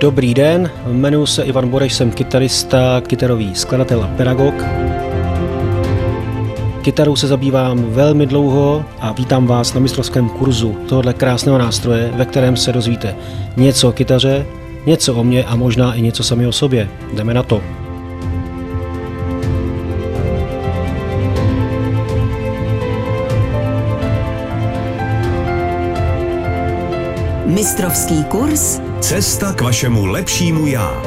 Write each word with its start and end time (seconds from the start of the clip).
Dobrý 0.00 0.34
den, 0.34 0.70
jmenuji 0.86 1.26
se 1.26 1.42
Ivan 1.42 1.68
Boreš, 1.68 1.94
jsem 1.94 2.10
kytarista, 2.10 3.00
kytarový 3.06 3.54
skladatel 3.54 4.02
a 4.02 4.06
pedagog. 4.06 4.54
Kytarou 6.82 7.16
se 7.16 7.26
zabývám 7.26 7.84
velmi 7.84 8.26
dlouho 8.26 8.84
a 9.00 9.12
vítám 9.12 9.46
vás 9.46 9.74
na 9.74 9.80
mistrovském 9.80 10.28
kurzu 10.28 10.76
tohoto 10.88 11.12
krásného 11.12 11.58
nástroje, 11.58 12.12
ve 12.14 12.24
kterém 12.24 12.56
se 12.56 12.72
dozvíte 12.72 13.16
něco 13.56 13.88
o 13.88 13.92
kytaře, 13.92 14.46
něco 14.86 15.14
o 15.14 15.24
mně 15.24 15.44
a 15.44 15.56
možná 15.56 15.94
i 15.94 16.02
něco 16.02 16.22
sami 16.22 16.46
o 16.46 16.52
sobě. 16.52 16.88
Jdeme 17.14 17.34
na 17.34 17.42
to. 17.42 17.62
Mistrovský 27.46 28.24
kurz 28.24 28.87
Cesta 29.00 29.52
k 29.52 29.60
vašemu 29.60 30.06
lepšímu 30.06 30.66
já. 30.66 31.02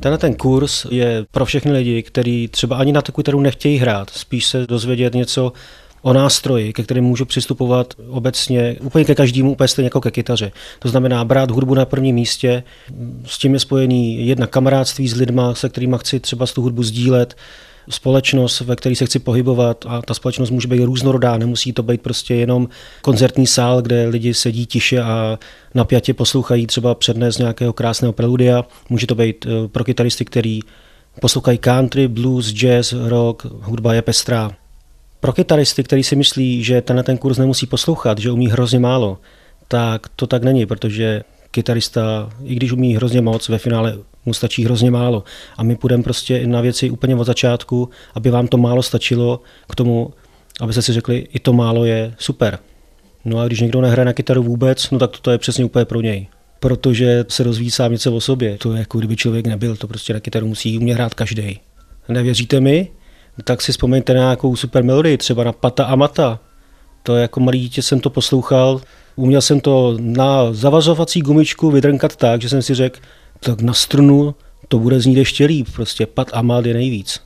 Tenhle 0.00 0.18
ten 0.18 0.34
kurz 0.34 0.86
je 0.90 1.26
pro 1.30 1.44
všechny 1.44 1.72
lidi, 1.72 2.02
kteří 2.02 2.48
třeba 2.48 2.76
ani 2.76 2.92
na 2.92 3.02
takovou 3.02 3.22
kytaru 3.22 3.40
nechtějí 3.40 3.78
hrát, 3.78 4.10
spíš 4.10 4.46
se 4.46 4.66
dozvědět 4.66 5.14
něco 5.14 5.52
o 6.02 6.12
nástroji, 6.12 6.72
ke 6.72 6.82
kterým 6.82 7.04
můžu 7.04 7.24
přistupovat 7.24 7.94
obecně 8.08 8.76
úplně 8.80 9.04
ke 9.04 9.14
každému, 9.14 9.52
úplně 9.52 9.68
stejně 9.68 9.86
jako 9.86 10.00
ke 10.00 10.10
kytaře. 10.10 10.52
To 10.78 10.88
znamená 10.88 11.24
brát 11.24 11.50
hudbu 11.50 11.74
na 11.74 11.84
prvním 11.84 12.14
místě, 12.14 12.62
s 13.26 13.38
tím 13.38 13.54
je 13.54 13.60
spojený 13.60 14.26
jedna 14.26 14.46
kamarádství 14.46 15.08
s 15.08 15.14
lidma, 15.14 15.54
se 15.54 15.68
kterými 15.68 15.96
chci 15.98 16.20
třeba 16.20 16.46
tu 16.46 16.62
hudbu 16.62 16.82
sdílet, 16.82 17.36
společnost, 17.90 18.60
ve 18.60 18.76
které 18.76 18.96
se 18.96 19.06
chci 19.06 19.18
pohybovat 19.18 19.84
a 19.88 20.02
ta 20.02 20.14
společnost 20.14 20.50
může 20.50 20.68
být 20.68 20.84
různorodá, 20.84 21.38
nemusí 21.38 21.72
to 21.72 21.82
být 21.82 22.00
prostě 22.00 22.34
jenom 22.34 22.68
koncertní 23.02 23.46
sál, 23.46 23.82
kde 23.82 24.08
lidi 24.08 24.34
sedí 24.34 24.66
tiše 24.66 25.02
a 25.02 25.38
napjatě 25.74 26.14
poslouchají 26.14 26.66
třeba 26.66 26.94
přednes 26.94 27.38
nějakého 27.38 27.72
krásného 27.72 28.12
preludia. 28.12 28.64
Může 28.88 29.06
to 29.06 29.14
být 29.14 29.46
eh, 29.46 29.68
pro 29.68 29.84
kytaristy, 29.84 30.24
který 30.24 30.60
poslouchají 31.20 31.58
country, 31.58 32.08
blues, 32.08 32.52
jazz, 32.52 32.92
rock, 32.92 33.44
hudba 33.44 33.94
je 33.94 34.02
pestrá. 34.02 34.50
Pro 35.20 35.32
kytaristy, 35.32 35.84
který 35.84 36.04
si 36.04 36.16
myslí, 36.16 36.64
že 36.64 36.82
tenhle 36.82 37.02
ten 37.02 37.18
kurz 37.18 37.38
nemusí 37.38 37.66
poslouchat, 37.66 38.18
že 38.18 38.30
umí 38.30 38.48
hrozně 38.48 38.78
málo, 38.78 39.18
tak 39.68 40.08
to 40.16 40.26
tak 40.26 40.42
není, 40.42 40.66
protože 40.66 41.22
kytarista, 41.50 42.30
i 42.44 42.54
když 42.54 42.72
umí 42.72 42.96
hrozně 42.96 43.20
moc, 43.20 43.48
ve 43.48 43.58
finále 43.58 43.98
mu 44.26 44.34
stačí 44.34 44.64
hrozně 44.64 44.90
málo. 44.90 45.24
A 45.56 45.62
my 45.62 45.76
půjdeme 45.76 46.02
prostě 46.02 46.46
na 46.46 46.60
věci 46.60 46.90
úplně 46.90 47.16
od 47.16 47.24
začátku, 47.24 47.88
aby 48.14 48.30
vám 48.30 48.48
to 48.48 48.56
málo 48.56 48.82
stačilo 48.82 49.40
k 49.68 49.74
tomu, 49.74 50.10
aby 50.60 50.72
se 50.72 50.82
si 50.82 50.92
řekli, 50.92 51.26
i 51.32 51.38
to 51.38 51.52
málo 51.52 51.84
je 51.84 52.14
super. 52.18 52.58
No 53.24 53.38
a 53.38 53.46
když 53.46 53.60
někdo 53.60 53.80
nehraje 53.80 54.04
na 54.04 54.12
kytaru 54.12 54.42
vůbec, 54.42 54.90
no 54.90 54.98
tak 54.98 55.18
to 55.20 55.30
je 55.30 55.38
přesně 55.38 55.64
úplně 55.64 55.84
pro 55.84 56.00
něj. 56.00 56.26
Protože 56.60 57.24
se 57.28 57.42
rozvíjí 57.42 57.70
sám 57.70 57.92
něco 57.92 58.12
o 58.12 58.20
sobě. 58.20 58.58
To 58.58 58.72
je 58.72 58.78
jako 58.78 58.98
kdyby 58.98 59.16
člověk 59.16 59.46
nebyl, 59.46 59.76
to 59.76 59.88
prostě 59.88 60.12
na 60.14 60.20
kytaru 60.20 60.46
musí 60.46 60.78
umět 60.78 60.94
hrát 60.94 61.14
každý. 61.14 61.60
Nevěříte 62.08 62.60
mi? 62.60 62.88
Tak 63.44 63.62
si 63.62 63.72
vzpomeňte 63.72 64.14
na 64.14 64.20
nějakou 64.20 64.56
super 64.56 64.84
melodii, 64.84 65.18
třeba 65.18 65.44
na 65.44 65.52
Pata 65.52 65.84
a 65.84 65.96
Mata. 65.96 66.40
To 67.02 67.16
jako 67.16 67.40
malý 67.40 67.60
dítě 67.60 67.82
jsem 67.82 68.00
to 68.00 68.10
poslouchal, 68.10 68.80
uměl 69.16 69.40
jsem 69.40 69.60
to 69.60 69.96
na 70.00 70.52
zavazovací 70.52 71.20
gumičku 71.20 71.70
vydrnkat 71.70 72.16
tak, 72.16 72.42
že 72.42 72.48
jsem 72.48 72.62
si 72.62 72.74
řekl, 72.74 73.00
tak 73.42 73.60
na 73.60 73.72
strunu 73.72 74.34
to 74.68 74.78
bude 74.78 75.00
znít 75.00 75.16
ještě 75.16 75.46
líp. 75.46 75.68
Prostě 75.74 76.06
Pat 76.06 76.30
Amal 76.32 76.66
je 76.66 76.74
nejvíc. 76.74 77.20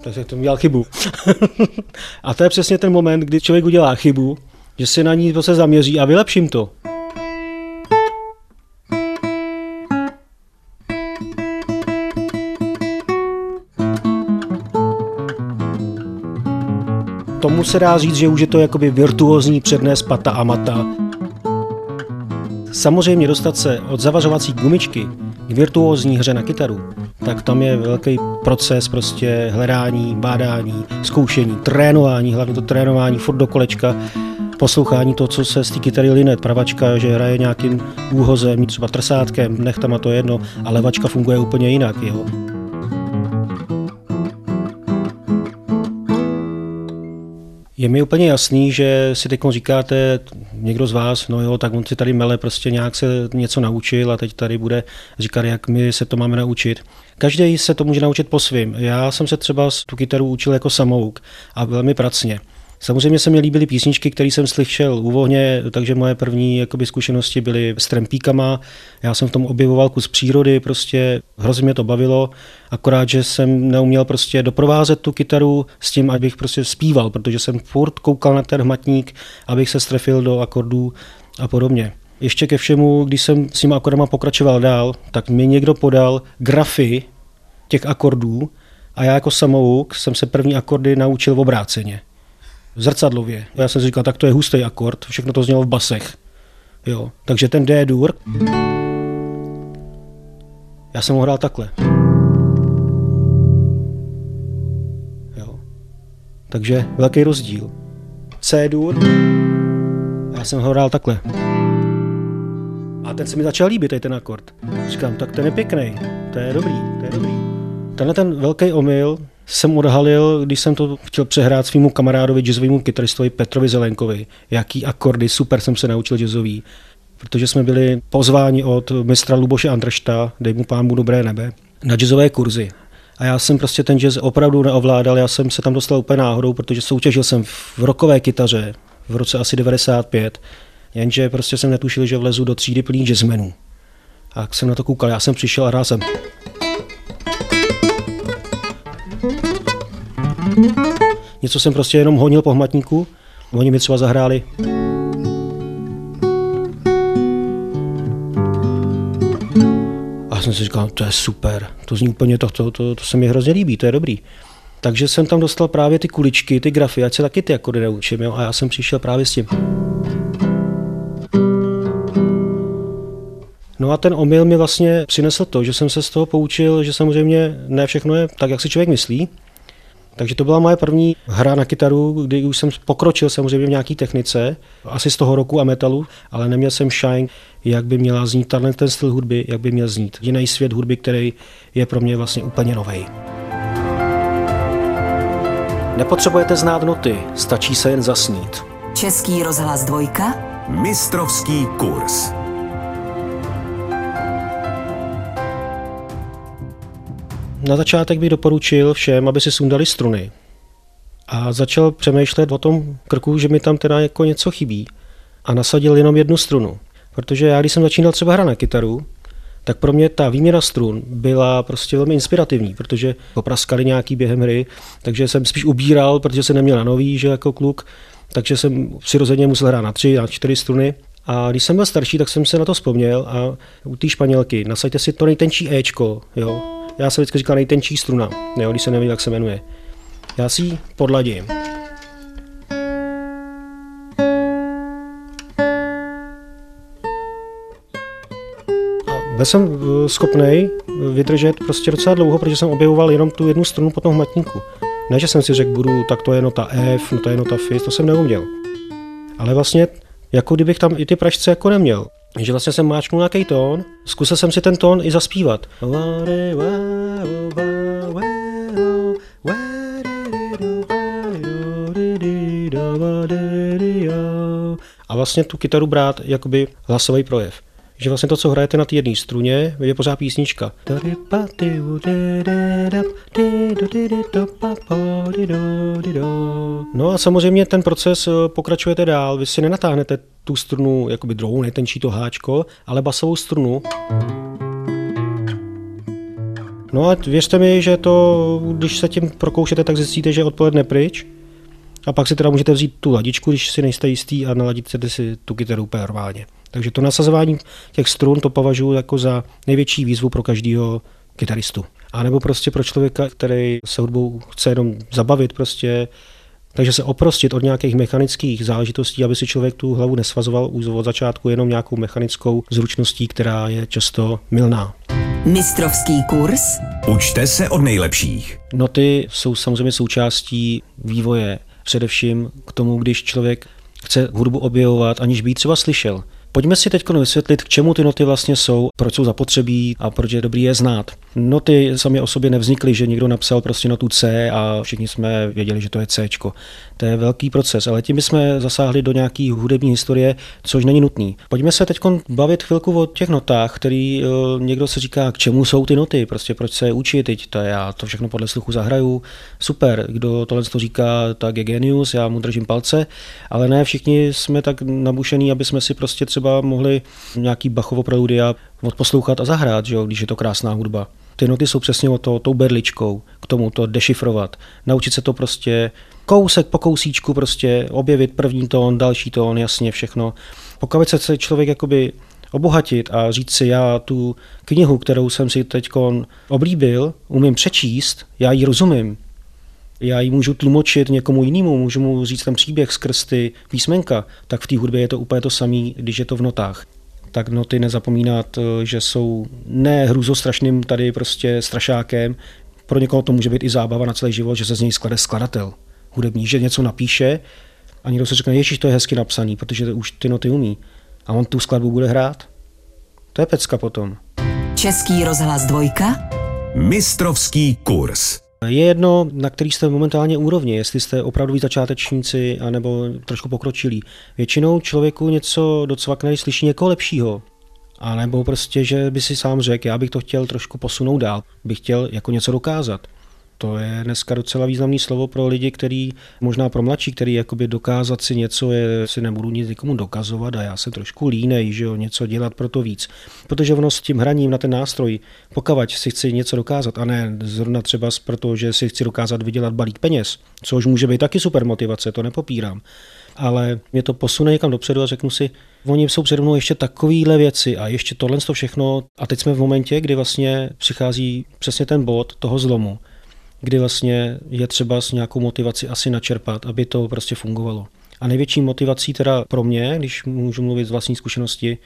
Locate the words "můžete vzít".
302.50-302.94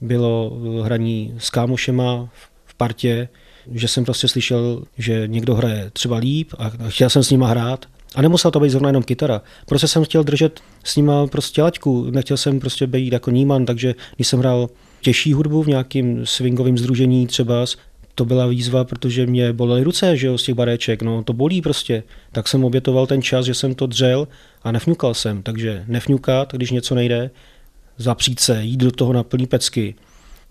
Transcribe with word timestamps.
bylo 0.00 0.58
hraní 0.82 1.34
s 1.38 1.50
kámošema 1.50 2.28
v 2.64 2.74
partě, 2.74 3.28
že 3.72 3.88
jsem 3.88 4.04
prostě 4.04 4.28
slyšel, 4.28 4.84
že 4.98 5.22
někdo 5.26 5.54
hraje 5.54 5.90
třeba 5.92 6.16
líp 6.16 6.52
a 6.58 6.88
chtěl 6.88 7.10
jsem 7.10 7.22
s 7.22 7.30
nima 7.30 7.48
hrát. 7.48 7.86
A 8.14 8.22
nemusela 8.22 8.50
to 8.50 8.60
být 8.60 8.70
zrovna 8.70 8.88
jenom 8.88 9.02
kytara. 9.02 9.42
Prostě 9.66 9.88
jsem 9.88 10.04
chtěl 10.04 10.24
držet 10.24 10.60
s 10.84 10.96
nima 10.96 11.26
prostě 11.26 11.62
laťku. 11.62 12.10
Nechtěl 12.10 12.36
jsem 12.36 12.60
prostě 12.60 12.86
být 12.86 13.12
jako 13.12 13.30
níman, 13.30 13.66
takže 13.66 13.94
když 14.16 14.28
jsem 14.28 14.38
hrál 14.38 14.68
těžší 15.00 15.32
hudbu 15.32 15.62
v 15.62 15.66
nějakým 15.66 16.26
swingovém 16.26 16.78
združení 16.78 17.26
třeba, 17.26 17.66
to 18.14 18.24
byla 18.24 18.46
výzva, 18.46 18.84
protože 18.84 19.26
mě 19.26 19.52
bolely 19.52 19.82
ruce 19.82 20.16
že 20.16 20.26
jo, 20.26 20.38
z 20.38 20.42
těch 20.42 20.54
baréček, 20.54 21.02
no 21.02 21.22
to 21.22 21.32
bolí 21.32 21.62
prostě. 21.62 22.02
Tak 22.32 22.48
jsem 22.48 22.64
obětoval 22.64 23.06
ten 23.06 23.22
čas, 23.22 23.46
že 23.46 23.54
jsem 23.54 23.74
to 23.74 23.86
dřel 23.86 24.28
a 24.62 24.72
nefňukal 24.72 25.14
jsem, 25.14 25.42
takže 25.42 25.84
nefňukat, 25.86 26.52
když 26.52 26.70
něco 26.70 26.94
nejde, 26.94 27.30
zapřít 27.96 28.40
se, 28.40 28.62
jít 28.62 28.76
do 28.76 28.90
toho 28.90 29.12
na 29.12 29.22
plný 29.22 29.46
pecky. 29.46 29.94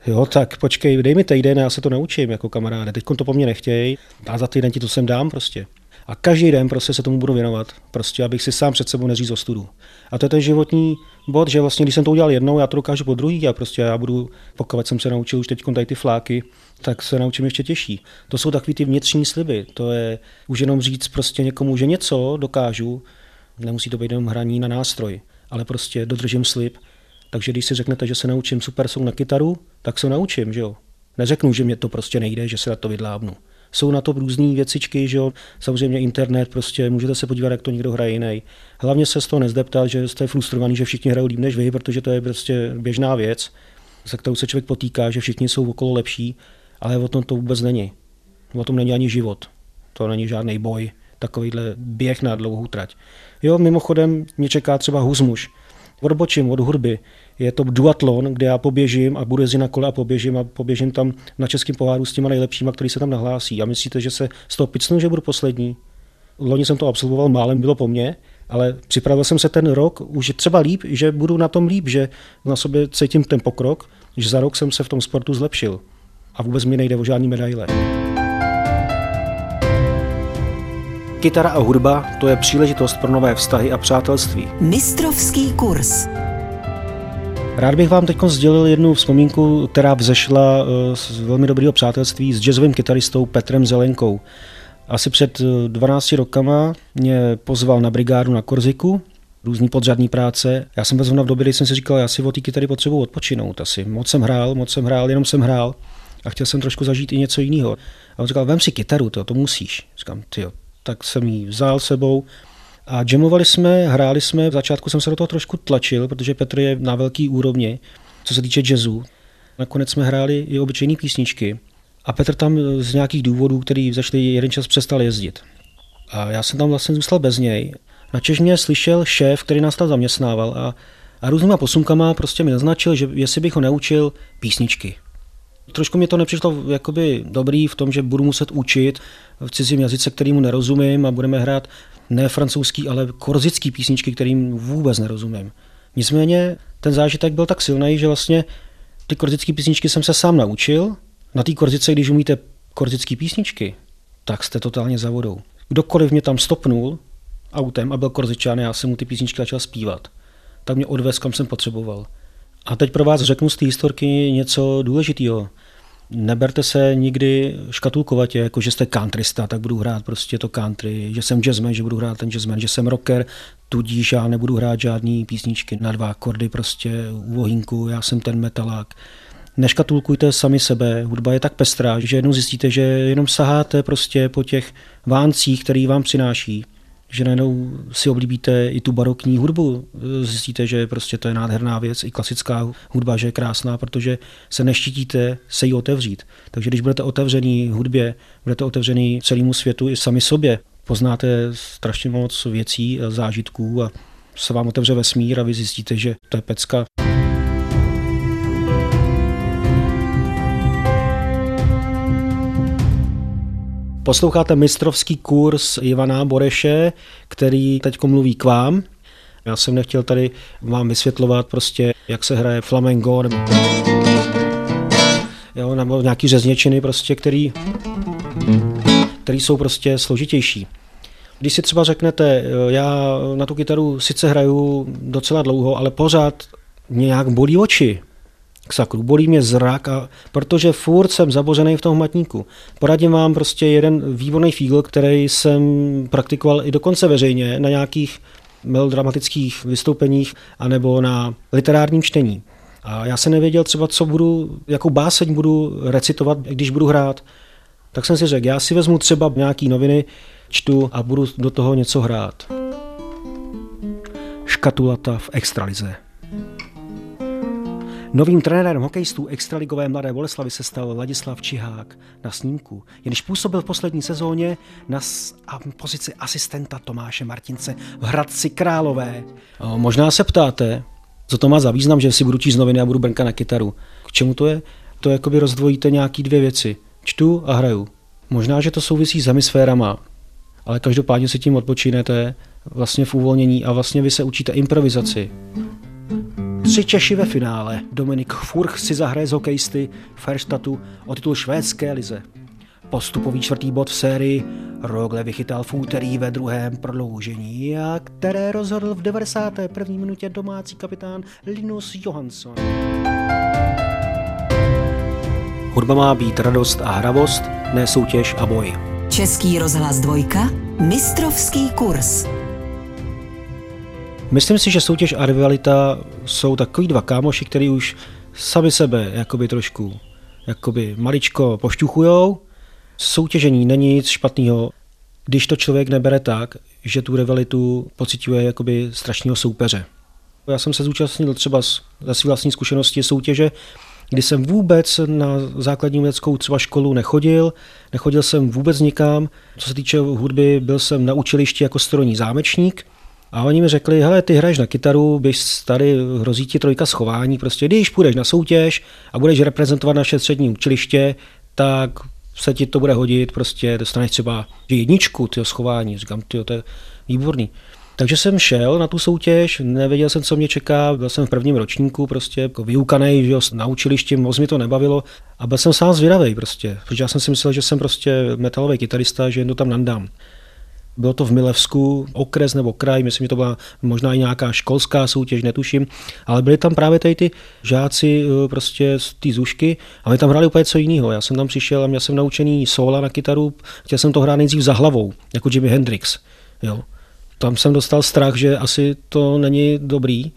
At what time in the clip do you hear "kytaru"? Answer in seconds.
29.12-29.58, 108.72-109.10, 233.56-234.00, 283.32-283.75, 354.68-355.20, 393.10-393.53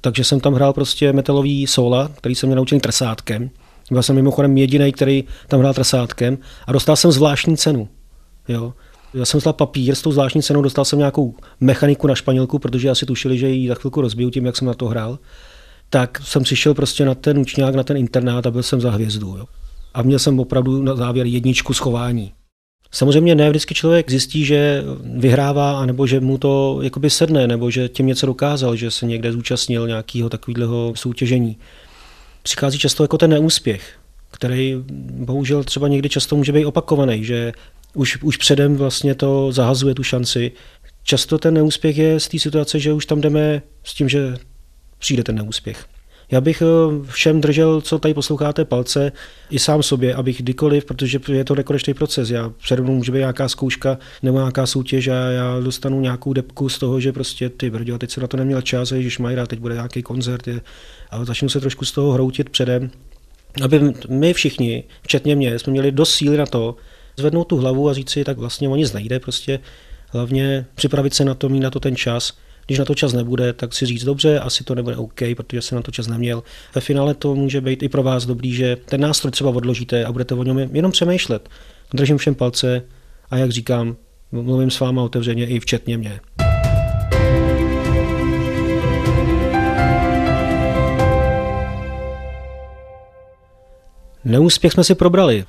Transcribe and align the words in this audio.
takže 0.00 0.24
jsem 0.24 0.40
tam 0.40 0.54
hrál 0.54 0.72
prostě 0.72 1.12
metalový 1.12 1.66
sola, 1.66 2.10
který 2.14 2.34
jsem 2.34 2.48
měl 2.48 2.56
naučený 2.56 2.80
trsátkem. 2.80 3.50
Byl 3.90 4.02
jsem 4.02 4.16
mimochodem 4.16 4.56
jediný, 4.56 4.92
který 4.92 5.24
tam 5.48 5.60
hrál 5.60 5.74
trsátkem 5.74 6.38
a 6.66 6.72
dostal 6.72 6.96
jsem 6.96 7.12
zvláštní 7.12 7.56
cenu. 7.56 7.88
Jo. 8.48 8.72
Já 9.14 9.24
jsem 9.24 9.38
dostal 9.38 9.52
papír 9.52 9.94
s 9.94 10.02
tou 10.02 10.12
zvláštní 10.12 10.42
cenou, 10.42 10.62
dostal 10.62 10.84
jsem 10.84 10.98
nějakou 10.98 11.34
mechaniku 11.60 12.06
na 12.06 12.14
španělku, 12.14 12.58
protože 12.58 12.90
asi 12.90 13.06
tušili, 13.06 13.38
že 13.38 13.48
ji 13.48 13.68
za 13.68 13.74
chvilku 13.74 14.00
rozbiju 14.00 14.30
tím, 14.30 14.46
jak 14.46 14.56
jsem 14.56 14.66
na 14.66 14.74
to 14.74 14.86
hrál. 14.86 15.18
Tak 15.90 16.20
jsem 16.24 16.42
přišel 16.42 16.74
prostě 16.74 17.04
na 17.04 17.14
ten 17.14 17.38
učňák, 17.38 17.74
na 17.74 17.82
ten 17.82 17.96
internát 17.96 18.46
a 18.46 18.50
byl 18.50 18.62
jsem 18.62 18.80
za 18.80 18.90
hvězdu. 18.90 19.36
Jo. 19.38 19.44
A 19.94 20.02
měl 20.02 20.18
jsem 20.18 20.40
opravdu 20.40 20.82
na 20.82 20.96
závěr 20.96 21.26
jedničku 21.26 21.74
schování. 21.74 22.32
Samozřejmě 22.90 23.34
ne 23.34 23.50
vždycky 23.50 23.74
člověk 23.74 24.10
zjistí, 24.10 24.44
že 24.44 24.84
vyhrává, 25.16 25.78
anebo 25.80 26.06
že 26.06 26.20
mu 26.20 26.38
to 26.38 26.78
jakoby 26.82 27.10
sedne, 27.10 27.46
nebo 27.46 27.70
že 27.70 27.88
tím 27.88 28.06
něco 28.06 28.26
dokázal, 28.26 28.76
že 28.76 28.90
se 28.90 29.06
někde 29.06 29.32
zúčastnil 29.32 29.86
nějakého 29.86 30.28
takového 30.28 30.92
soutěžení. 30.96 31.58
Přichází 32.42 32.78
často 32.78 33.04
jako 33.04 33.18
ten 33.18 33.30
neúspěch, 33.30 33.98
který 34.30 34.84
bohužel 35.10 35.64
třeba 35.64 35.88
někdy 35.88 36.08
často 36.08 36.36
může 36.36 36.52
být 36.52 36.64
opakovaný, 36.64 37.24
že 37.24 37.52
už, 37.94 38.22
už 38.22 38.36
předem 38.36 38.76
vlastně 38.76 39.14
to 39.14 39.52
zahazuje 39.52 39.94
tu 39.94 40.02
šanci. 40.02 40.52
Často 41.02 41.38
ten 41.38 41.54
neúspěch 41.54 41.98
je 41.98 42.20
z 42.20 42.28
té 42.28 42.38
situace, 42.38 42.80
že 42.80 42.92
už 42.92 43.06
tam 43.06 43.20
jdeme 43.20 43.62
s 43.84 43.94
tím, 43.94 44.08
že 44.08 44.36
přijde 44.98 45.22
ten 45.22 45.36
neúspěch. 45.36 45.86
Já 46.30 46.40
bych 46.40 46.62
eh, 46.62 46.66
všem 47.06 47.40
držel, 47.40 47.80
co 47.80 47.98
tady 47.98 48.14
posloucháte, 48.14 48.64
palce, 48.64 49.12
i 49.50 49.58
sám 49.58 49.82
sobě, 49.82 50.14
abych 50.14 50.42
kdykoliv, 50.42 50.84
protože 50.84 51.20
je 51.32 51.44
to 51.44 51.54
nekonečný 51.54 51.94
proces. 51.94 52.30
Já 52.30 52.48
přede 52.48 52.82
mnou 52.82 52.94
může 52.94 53.12
být 53.12 53.18
nějaká 53.18 53.48
zkouška 53.48 53.98
nebo 54.22 54.38
nějaká 54.38 54.66
soutěž 54.66 55.08
a 55.08 55.14
já 55.14 55.60
dostanu 55.60 56.00
nějakou 56.00 56.32
depku 56.32 56.68
z 56.68 56.78
toho, 56.78 57.00
že 57.00 57.12
prostě 57.12 57.48
ty 57.48 57.70
brďo, 57.70 57.98
teď 57.98 58.10
se 58.10 58.20
na 58.20 58.26
to 58.26 58.36
neměl 58.36 58.62
čas, 58.62 58.92
a 58.92 58.96
Ježíš 58.96 59.18
Majra, 59.18 59.46
teď 59.46 59.58
bude 59.58 59.74
nějaký 59.74 60.02
koncert 60.02 60.46
je, 60.46 60.60
a 61.10 61.24
začnu 61.24 61.48
se 61.48 61.60
trošku 61.60 61.84
z 61.84 61.92
toho 61.92 62.12
hroutit 62.12 62.50
předem, 62.50 62.90
aby 63.62 63.80
my 64.08 64.32
všichni, 64.32 64.84
včetně 65.02 65.36
mě, 65.36 65.58
jsme 65.58 65.70
měli 65.70 65.92
dost 65.92 66.14
síly 66.14 66.36
na 66.36 66.46
to, 66.46 66.76
zvednout 67.16 67.44
tu 67.44 67.56
hlavu 67.56 67.88
a 67.88 67.94
říct 67.94 68.10
si, 68.10 68.24
tak 68.24 68.38
vlastně 68.38 68.68
o 68.68 68.76
nic 68.76 68.92
nejde, 68.92 69.20
prostě 69.20 69.60
hlavně 70.10 70.66
připravit 70.74 71.14
se 71.14 71.24
na 71.24 71.34
to, 71.34 71.48
mít 71.48 71.60
na 71.60 71.70
to 71.70 71.80
ten 71.80 71.96
čas. 71.96 72.32
Když 72.66 72.78
na 72.78 72.84
to 72.84 72.94
čas 72.94 73.12
nebude, 73.12 73.52
tak 73.52 73.74
si 73.74 73.86
říct 73.86 74.04
dobře, 74.04 74.40
asi 74.40 74.64
to 74.64 74.74
nebude 74.74 74.96
OK, 74.96 75.20
protože 75.36 75.62
jsem 75.62 75.76
na 75.76 75.82
to 75.82 75.90
čas 75.90 76.06
neměl. 76.06 76.42
Ve 76.74 76.80
finále 76.80 77.14
to 77.14 77.34
může 77.34 77.60
být 77.60 77.82
i 77.82 77.88
pro 77.88 78.02
vás 78.02 78.26
dobrý, 78.26 78.52
že 78.52 78.76
ten 78.76 79.00
nástroj 79.00 79.30
třeba 79.30 79.50
odložíte 79.50 80.04
a 80.04 80.12
budete 80.12 80.34
o 80.34 80.44
něm 80.44 80.58
jenom 80.58 80.92
přemýšlet. 80.92 81.48
Držím 81.94 82.18
všem 82.18 82.34
palce 82.34 82.82
a 83.30 83.36
jak 83.36 83.50
říkám, 83.50 83.96
mluvím 84.32 84.70
s 84.70 84.80
váma 84.80 85.02
otevřeně 85.02 85.46
i 85.46 85.60
včetně 85.60 85.98
mě. 85.98 86.20
Neúspěch 94.24 94.72
jsme 94.72 94.84
si 94.84 94.94
probrali 94.94 95.44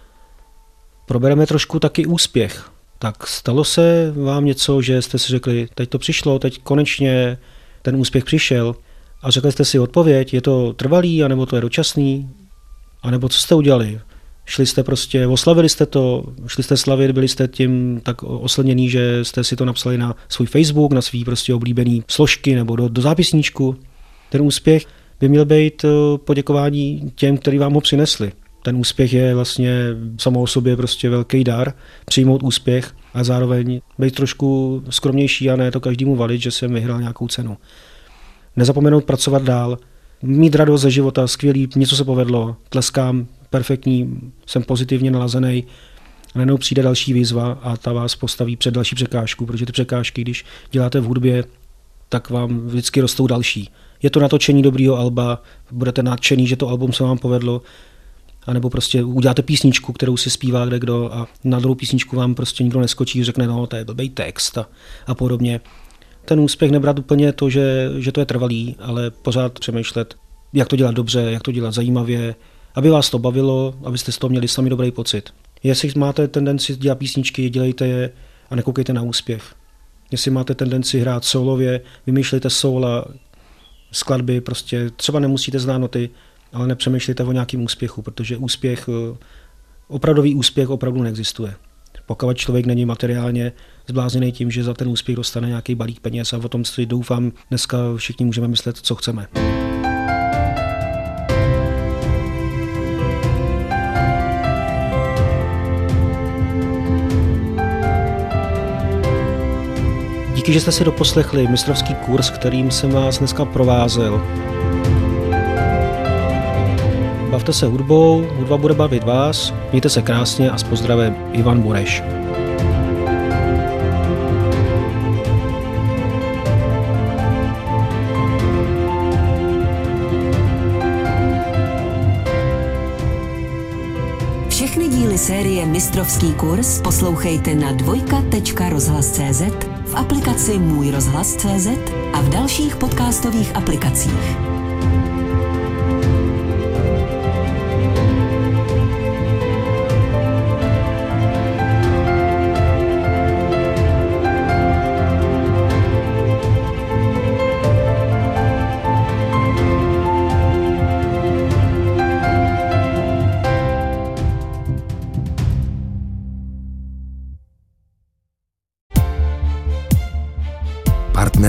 probereme 1.05 1.47
trošku 1.47 1.79
taky 1.79 2.05
úspěch. 2.05 2.69
Tak 2.99 3.27
stalo 3.27 3.63
se 3.63 4.13
vám 4.15 4.45
něco, 4.45 4.81
že 4.81 5.01
jste 5.01 5.19
si 5.19 5.27
řekli, 5.27 5.67
teď 5.75 5.89
to 5.89 5.99
přišlo, 5.99 6.39
teď 6.39 6.61
konečně 6.63 7.37
ten 7.81 7.95
úspěch 7.95 8.25
přišel 8.25 8.75
a 9.21 9.31
řekli 9.31 9.51
jste 9.51 9.65
si 9.65 9.79
odpověď, 9.79 10.33
je 10.33 10.41
to 10.41 10.73
trvalý, 10.73 11.23
anebo 11.23 11.45
to 11.45 11.55
je 11.55 11.61
dočasný, 11.61 12.29
anebo 13.01 13.29
co 13.29 13.39
jste 13.39 13.55
udělali? 13.55 13.99
Šli 14.45 14.65
jste 14.65 14.83
prostě, 14.83 15.27
oslavili 15.27 15.69
jste 15.69 15.85
to, 15.85 16.23
šli 16.47 16.63
jste 16.63 16.77
slavit, 16.77 17.11
byli 17.11 17.27
jste 17.27 17.47
tím 17.47 18.01
tak 18.03 18.23
oslněný, 18.23 18.89
že 18.89 19.25
jste 19.25 19.43
si 19.43 19.55
to 19.55 19.65
napsali 19.65 19.97
na 19.97 20.15
svůj 20.29 20.47
Facebook, 20.47 20.93
na 20.93 21.01
svý 21.01 21.25
prostě 21.25 21.53
oblíbený 21.53 22.03
složky 22.07 22.55
nebo 22.55 22.75
do, 22.75 22.87
do 22.87 23.01
zápisníčku. 23.01 23.75
Ten 24.29 24.41
úspěch 24.41 24.85
by 25.19 25.29
měl 25.29 25.45
být 25.45 25.85
eh, 25.85 26.17
poděkování 26.17 27.11
těm, 27.15 27.37
kteří 27.37 27.57
vám 27.57 27.73
ho 27.73 27.81
přinesli 27.81 28.31
ten 28.65 28.75
úspěch 28.75 29.13
je 29.13 29.35
vlastně 29.35 29.79
samo 30.17 30.41
o 30.41 30.47
sobě 30.47 30.75
prostě 30.75 31.09
velký 31.09 31.43
dar, 31.43 31.73
přijmout 32.05 32.43
úspěch 32.43 32.91
a 33.13 33.23
zároveň 33.23 33.81
být 33.97 34.15
trošku 34.15 34.83
skromnější 34.89 35.49
a 35.49 35.55
ne 35.55 35.71
to 35.71 35.79
každému 35.79 36.15
valit, 36.15 36.41
že 36.41 36.51
jsem 36.51 36.73
vyhrál 36.73 36.99
nějakou 36.99 37.27
cenu. 37.27 37.57
Nezapomenout 38.55 39.03
pracovat 39.03 39.43
dál, 39.43 39.77
mít 40.21 40.55
radost 40.55 40.81
ze 40.81 40.91
života, 40.91 41.27
skvělý, 41.27 41.69
něco 41.75 41.95
se 41.95 42.03
povedlo, 42.03 42.55
tleskám, 42.69 43.27
perfektní, 43.49 44.31
jsem 44.45 44.63
pozitivně 44.63 45.11
nalazený, 45.11 45.63
a 46.35 46.37
najednou 46.37 46.57
přijde 46.57 46.83
další 46.83 47.13
výzva 47.13 47.59
a 47.61 47.77
ta 47.77 47.93
vás 47.93 48.15
postaví 48.15 48.55
před 48.55 48.73
další 48.73 48.95
překážku, 48.95 49.45
protože 49.45 49.65
ty 49.65 49.71
překážky, 49.71 50.21
když 50.21 50.45
děláte 50.71 50.99
v 50.99 51.05
hudbě, 51.05 51.43
tak 52.09 52.29
vám 52.29 52.67
vždycky 52.67 53.01
rostou 53.01 53.27
další. 53.27 53.69
Je 54.03 54.09
to 54.09 54.19
natočení 54.19 54.61
dobrýho 54.61 54.97
alba, 54.97 55.41
budete 55.71 56.03
nadšený, 56.03 56.47
že 56.47 56.55
to 56.55 56.69
album 56.69 56.93
se 56.93 57.03
vám 57.03 57.17
povedlo, 57.17 57.61
anebo 58.45 58.69
prostě 58.69 59.03
uděláte 59.03 59.41
písničku, 59.41 59.93
kterou 59.93 60.17
si 60.17 60.29
zpívá 60.29 60.65
kde 60.65 60.79
kdo 60.79 61.13
a 61.13 61.27
na 61.43 61.59
druhou 61.59 61.75
písničku 61.75 62.15
vám 62.15 62.35
prostě 62.35 62.63
nikdo 62.63 62.79
neskočí, 62.79 63.23
řekne, 63.23 63.47
no 63.47 63.67
to 63.67 63.75
je 63.75 63.85
blbý 63.85 64.09
text 64.09 64.57
a, 64.57 64.67
a 65.07 65.15
podobně. 65.15 65.61
Ten 66.25 66.39
úspěch 66.39 66.71
nebrat 66.71 66.99
úplně 66.99 67.33
to, 67.33 67.49
že, 67.49 67.89
že 67.97 68.11
to 68.11 68.19
je 68.19 68.25
trvalý, 68.25 68.75
ale 68.79 69.11
pořád 69.11 69.59
přemýšlet, 69.59 70.15
jak 70.53 70.67
to 70.67 70.75
dělat 70.75 70.95
dobře, 70.95 71.21
jak 71.21 71.43
to 71.43 71.51
dělat 71.51 71.73
zajímavě, 71.73 72.35
aby 72.75 72.89
vás 72.89 73.09
to 73.09 73.19
bavilo, 73.19 73.75
abyste 73.83 74.11
z 74.11 74.17
toho 74.17 74.29
měli 74.29 74.47
sami 74.47 74.69
dobrý 74.69 74.91
pocit. 74.91 75.29
Jestli 75.63 75.91
máte 75.95 76.27
tendenci 76.27 76.75
dělat 76.75 76.97
písničky, 76.97 77.49
dělejte 77.49 77.87
je 77.87 78.11
a 78.49 78.55
nekoukejte 78.55 78.93
na 78.93 79.01
úspěch. 79.01 79.55
Jestli 80.11 80.31
máte 80.31 80.55
tendenci 80.55 80.99
hrát 80.99 81.25
solově, 81.25 81.81
vymýšlejte 82.05 82.49
sola, 82.49 83.05
skladby, 83.91 84.41
prostě 84.41 84.89
třeba 84.89 85.19
nemusíte 85.19 85.59
znát 85.59 85.77
noty, 85.77 86.09
ale 86.53 86.67
nepřemýšlejte 86.67 87.23
o 87.23 87.31
nějakém 87.31 87.63
úspěchu, 87.63 88.01
protože 88.01 88.37
úspěch, 88.37 88.89
eh, 88.89 89.17
opravdový 89.87 90.35
úspěch 90.35 90.69
opravdu 90.69 91.03
neexistuje. 91.03 91.55
Pokud 92.05 92.37
člověk 92.37 92.65
není 92.65 92.85
materiálně 92.85 93.51
zblázněný 93.87 94.31
tím, 94.31 94.51
že 94.51 94.63
za 94.63 94.73
ten 94.73 94.87
úspěch 94.87 95.15
dostane 95.15 95.47
nějaký 95.47 95.75
balík 95.75 95.99
peněz 95.99 96.33
a 96.33 96.37
o 96.37 96.49
tom 96.49 96.65
si 96.65 96.85
doufám 96.85 97.31
dneska 97.49 97.77
všichni 97.95 98.25
můžeme 98.25 98.47
myslet, 98.47 98.77
co 98.77 98.95
chceme. 98.95 99.27
Díky, 110.45 110.53
že 110.53 110.61
jste 110.61 110.71
si 110.71 110.83
doposlechli 110.83 111.47
mistrovský 111.47 111.95
kurz, 111.95 112.29
kterým 112.29 112.71
jsem 112.71 112.91
vás 112.91 113.17
dneska 113.19 113.45
provázel. 113.45 114.21
Bavte 117.45 117.59
se 117.59 117.65
hudbou, 117.65 118.25
hudba 118.37 118.57
bude 118.57 118.73
bavit 118.73 119.03
vás, 119.03 119.53
mějte 119.71 119.89
se 119.89 120.01
krásně 120.01 120.51
a 120.51 120.57
s 120.57 120.63
pozdravem 120.63 121.15
Ivan 121.31 121.61
Bureš. 121.61 122.03
Všechny 134.49 134.87
díly 134.87 135.17
série 135.17 135.65
Mistrovský 135.65 136.33
kurz 136.33 136.81
poslouchejte 136.81 137.55
na 137.55 137.71
dvojka.rozhlas.cz 137.71 139.41
v 139.85 139.95
aplikaci 139.95 140.59
Můj 140.59 140.91
rozhlas.cz 140.91 141.67
a 142.13 142.21
v 142.21 142.29
dalších 142.29 142.75
podcastových 142.75 143.55
aplikacích. 143.55 144.55